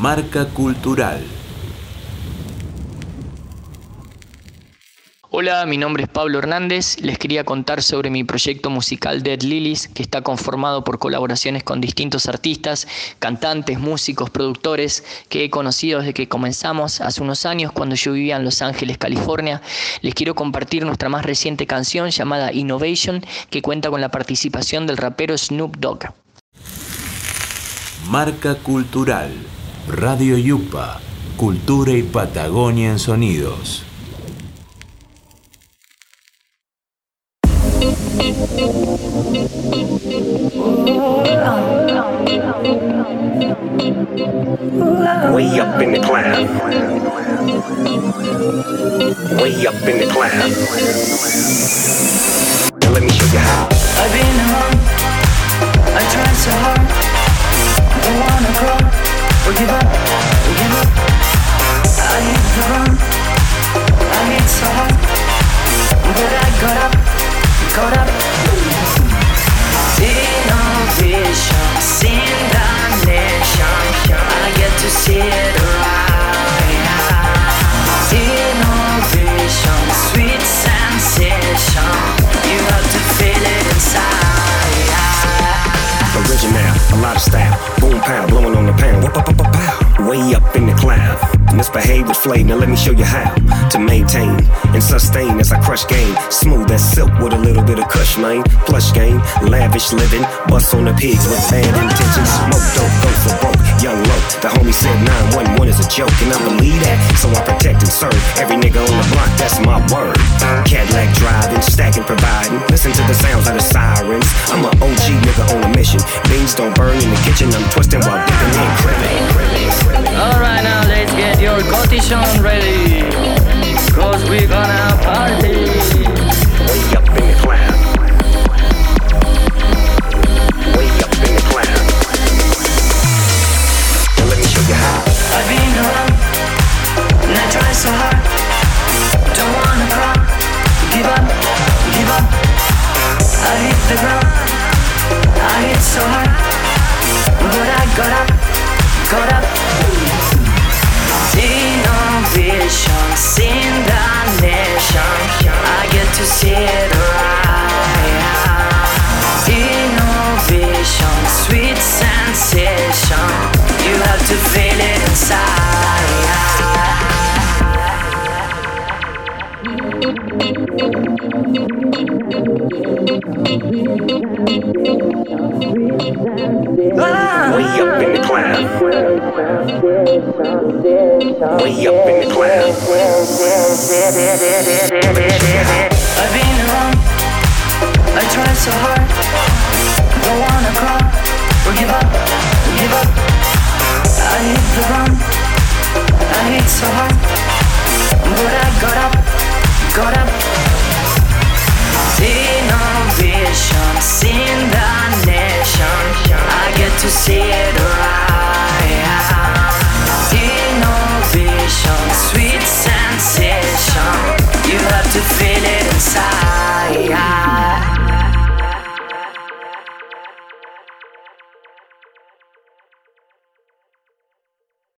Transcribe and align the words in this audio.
Marca 0.00 0.46
Cultural. 0.46 1.22
Hola, 5.30 5.64
mi 5.66 5.78
nombre 5.78 6.02
es 6.02 6.08
Pablo 6.08 6.38
Hernández. 6.38 7.00
Les 7.00 7.16
quería 7.16 7.44
contar 7.44 7.80
sobre 7.80 8.10
mi 8.10 8.24
proyecto 8.24 8.70
musical 8.70 9.22
Dead 9.22 9.40
Lilies, 9.42 9.86
que 9.86 10.02
está 10.02 10.22
conformado 10.22 10.82
por 10.82 10.98
colaboraciones 10.98 11.62
con 11.62 11.80
distintos 11.80 12.28
artistas, 12.28 12.88
cantantes, 13.20 13.78
músicos, 13.78 14.30
productores 14.30 15.04
que 15.28 15.44
he 15.44 15.50
conocido 15.50 16.00
desde 16.00 16.12
que 16.12 16.28
comenzamos 16.28 17.00
hace 17.00 17.22
unos 17.22 17.46
años 17.46 17.70
cuando 17.70 17.94
yo 17.94 18.12
vivía 18.12 18.36
en 18.36 18.44
Los 18.44 18.62
Ángeles, 18.62 18.98
California. 18.98 19.62
Les 20.02 20.14
quiero 20.14 20.34
compartir 20.34 20.84
nuestra 20.84 21.08
más 21.08 21.24
reciente 21.24 21.68
canción 21.68 22.10
llamada 22.10 22.52
Innovation, 22.52 23.24
que 23.48 23.62
cuenta 23.62 23.90
con 23.90 24.00
la 24.00 24.10
participación 24.10 24.88
del 24.88 24.96
rapero 24.96 25.38
Snoop 25.38 25.76
Dogg. 25.76 26.12
Marca 28.08 28.56
Cultural. 28.56 29.32
Radio 29.86 30.38
Yupa. 30.38 31.00
Cultura 31.36 31.92
y 31.92 32.02
Patagonia 32.02 32.90
en 32.90 32.98
sonidos. 32.98 33.84
Way 45.32 45.60
up 45.60 45.82
in 45.82 45.92
the 45.92 46.00
cloud. 46.00 46.48
Way 49.42 49.66
up 49.66 49.82
in 49.86 49.98
the 49.98 50.06
cloud. 50.10 50.54
A 86.92 86.96
lot 87.00 87.16
of 87.16 87.22
style. 87.22 87.56
Boom 87.80 88.00
pow, 88.00 88.26
blowing 88.28 88.56
on 88.56 88.66
the 88.66 88.72
pound. 88.74 89.04
Way 90.08 90.34
up 90.34 90.56
in 90.56 90.66
the 90.66 90.74
cloud. 90.74 91.18
Misbehave 91.54 92.08
with 92.08 92.16
flame, 92.16 92.48
now 92.48 92.56
let 92.56 92.68
me 92.68 92.76
show 92.76 92.90
you 92.90 93.04
how 93.04 93.30
to 93.70 93.78
maintain 93.78 94.34
and 94.74 94.82
sustain 94.82 95.38
as 95.38 95.52
I 95.52 95.60
crush 95.62 95.86
game. 95.86 96.16
Smooth 96.30 96.70
as 96.70 96.82
silk 96.82 97.12
with 97.20 97.32
a 97.32 97.38
little 97.38 97.62
bit 97.62 97.78
of 97.78 97.88
cush, 97.88 98.18
man. 98.18 98.42
Plush 98.66 98.92
game, 98.92 99.22
lavish 99.42 99.92
living, 99.92 100.22
bust 100.48 100.74
on 100.74 100.84
the 100.84 100.94
pigs 100.94 101.22
with 101.28 101.38
bad 101.50 101.66
intentions. 101.78 102.28
Smoke 102.28 102.66
dope, 102.74 102.94
go 103.02 103.10
for 103.22 103.34
broke, 103.38 103.62
young 103.82 104.00
low. 104.02 104.20
The 104.42 104.50
homie 104.50 104.74
said 104.74 104.96
911 105.36 105.68
is 105.68 105.78
a 105.78 105.88
joke, 105.88 106.14
and 106.22 106.32
I 106.34 106.38
believe 106.42 106.80
that, 106.82 106.98
so 107.22 107.30
I 107.30 107.40
protect 107.46 107.82
and 107.82 107.92
serve 107.92 108.18
every 108.38 108.56
nigga 108.56 108.82
on 108.82 108.96
the 108.98 109.06
block. 109.14 109.30
That's 109.38 109.58
my 109.62 109.78
word. 109.94 110.18
Cadillac 110.66 111.14
driving, 111.14 111.62
stacking, 111.62 112.03
station 122.04 122.42
ready. 122.42 122.73
Way 171.34 171.40
up 177.80 177.98
in 177.98 178.12
the. 178.12 178.22
Way 181.60 181.86
up 181.86 182.06
in 182.06 182.20
the. 182.20 182.38
I've 186.16 186.32
been 186.32 186.56
around, 186.68 186.96
I 188.14 188.22
tried 188.32 188.54
so 188.54 188.70
hard. 188.70 189.53